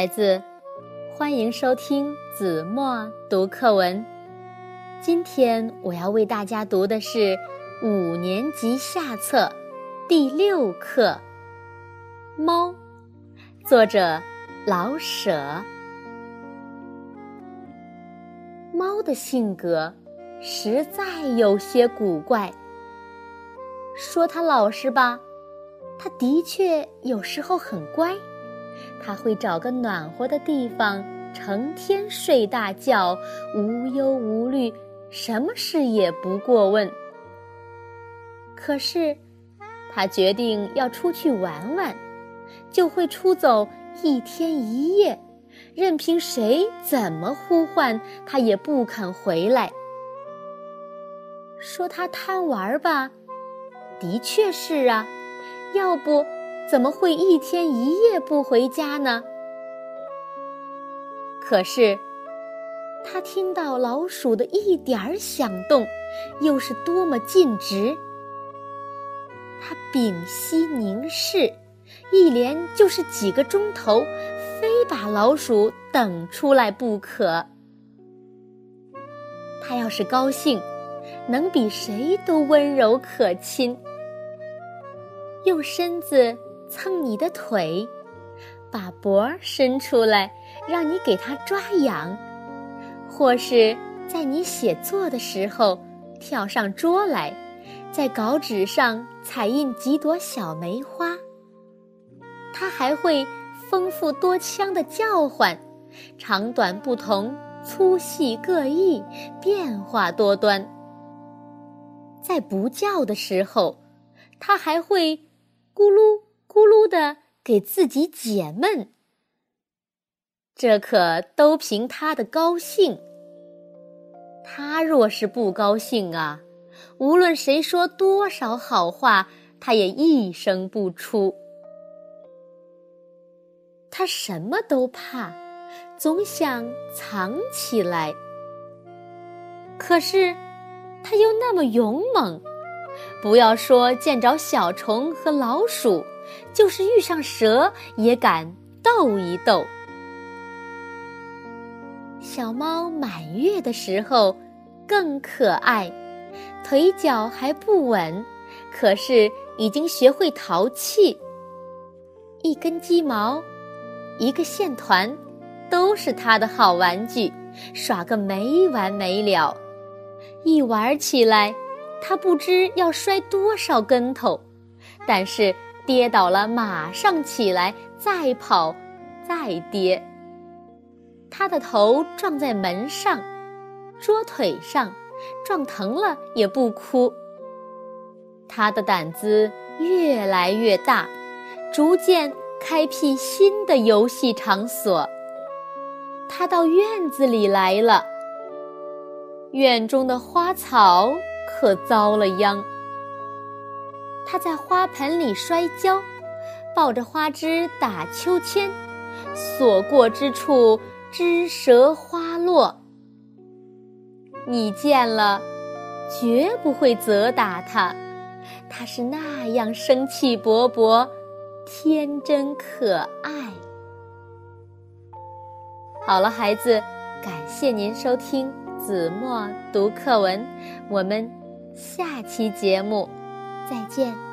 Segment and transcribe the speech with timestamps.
[0.00, 0.42] 孩子，
[1.12, 4.02] 欢迎收听子墨读课文。
[4.98, 7.36] 今天我要为大家读的是
[7.82, 9.52] 五年级下册
[10.08, 11.20] 第六课
[12.42, 12.70] 《猫》，
[13.68, 14.18] 作者
[14.64, 15.62] 老舍。
[18.72, 19.92] 猫的性格
[20.40, 22.50] 实在有些古怪。
[23.94, 25.20] 说它老实吧，
[25.98, 28.16] 它的确有时候很乖。
[29.02, 33.16] 它会找个暖和的地方，成天睡大觉，
[33.56, 34.72] 无忧无虑，
[35.10, 36.90] 什么事也不过问。
[38.56, 39.16] 可是，
[39.92, 41.94] 它决定要出去玩玩，
[42.70, 43.66] 就会出走
[44.02, 45.18] 一天一夜，
[45.74, 49.70] 任凭谁怎么呼唤，它也不肯回来。
[51.58, 53.10] 说它贪玩吧，
[53.98, 55.06] 的确是啊，
[55.74, 56.24] 要不。
[56.70, 59.24] 怎么会一天一夜不回家呢？
[61.40, 61.98] 可是，
[63.04, 65.84] 他听到老鼠的一点儿响动，
[66.40, 67.98] 又是多么尽职。
[69.60, 71.52] 他屏息凝视，
[72.12, 74.04] 一连就是几个钟头，
[74.60, 77.46] 非把老鼠等出来不可。
[79.60, 80.60] 他要是高兴，
[81.26, 83.76] 能比谁都温柔可亲，
[85.44, 86.38] 用身子。
[86.70, 87.86] 蹭你的腿，
[88.70, 90.32] 把脖伸出来，
[90.68, 92.16] 让你给它抓痒；
[93.10, 93.76] 或是
[94.08, 95.78] 在你写作的时候，
[96.20, 97.34] 跳上桌来，
[97.90, 101.16] 在稿纸上彩印几朵小梅花。
[102.54, 103.26] 它还会
[103.68, 105.58] 丰富多腔的叫唤，
[106.16, 107.34] 长短不同，
[107.64, 109.02] 粗细各异，
[109.40, 110.66] 变化多端。
[112.22, 113.76] 在不叫的时候，
[114.38, 115.16] 它还会
[115.74, 116.29] 咕噜。
[116.52, 118.92] 咕噜的给自己解闷，
[120.56, 123.00] 这可都凭他的高兴。
[124.42, 126.40] 他若是不高兴啊，
[126.98, 129.28] 无论谁说多少好话，
[129.60, 131.36] 他也一声不出。
[133.88, 135.32] 他什么都怕，
[135.96, 138.12] 总想藏起来。
[139.78, 140.34] 可是，
[141.04, 142.42] 他又那么勇猛，
[143.22, 146.04] 不要说见着小虫和老鼠。
[146.52, 148.50] 就是遇上蛇也敢
[148.82, 149.64] 斗一斗。
[152.20, 154.36] 小猫满月的时候
[154.86, 155.90] 更可爱，
[156.62, 158.24] 腿脚还不稳，
[158.72, 161.18] 可是已经学会淘气。
[162.42, 163.42] 一根鸡毛，
[164.18, 165.10] 一个线团，
[165.70, 167.32] 都是它的好玩具，
[167.74, 169.56] 耍个没完没了。
[170.44, 171.54] 一玩起来，
[172.02, 174.38] 它不知要摔多少跟头，
[175.06, 175.54] 但是。
[175.90, 178.76] 跌倒了，马上起来，再跑，
[179.26, 180.00] 再跌。
[181.28, 183.20] 他的头撞在门上、
[183.98, 184.92] 桌腿上，
[185.44, 187.12] 撞疼了也不哭。
[188.46, 191.08] 他的胆子越来越大，
[191.74, 195.08] 逐渐开辟新的游戏场所。
[196.28, 198.04] 他到院子里来了，
[199.50, 201.10] 院中的花草
[201.48, 202.62] 可遭了殃。
[204.30, 206.00] 他在花盆里摔跤，
[206.72, 208.70] 抱着花枝打秋千，
[209.34, 210.78] 所过之处
[211.10, 212.80] 枝折花落。
[214.46, 215.42] 你见了，
[216.20, 217.92] 绝不会责打他，
[218.68, 221.08] 他是那样生气勃勃，
[221.66, 223.32] 天真可爱。
[226.06, 226.80] 好了，孩子，
[227.20, 228.48] 感谢您收听
[228.78, 230.46] 子墨读课文，
[230.88, 231.28] 我们
[231.74, 233.08] 下期节目。
[233.70, 234.29] 再见。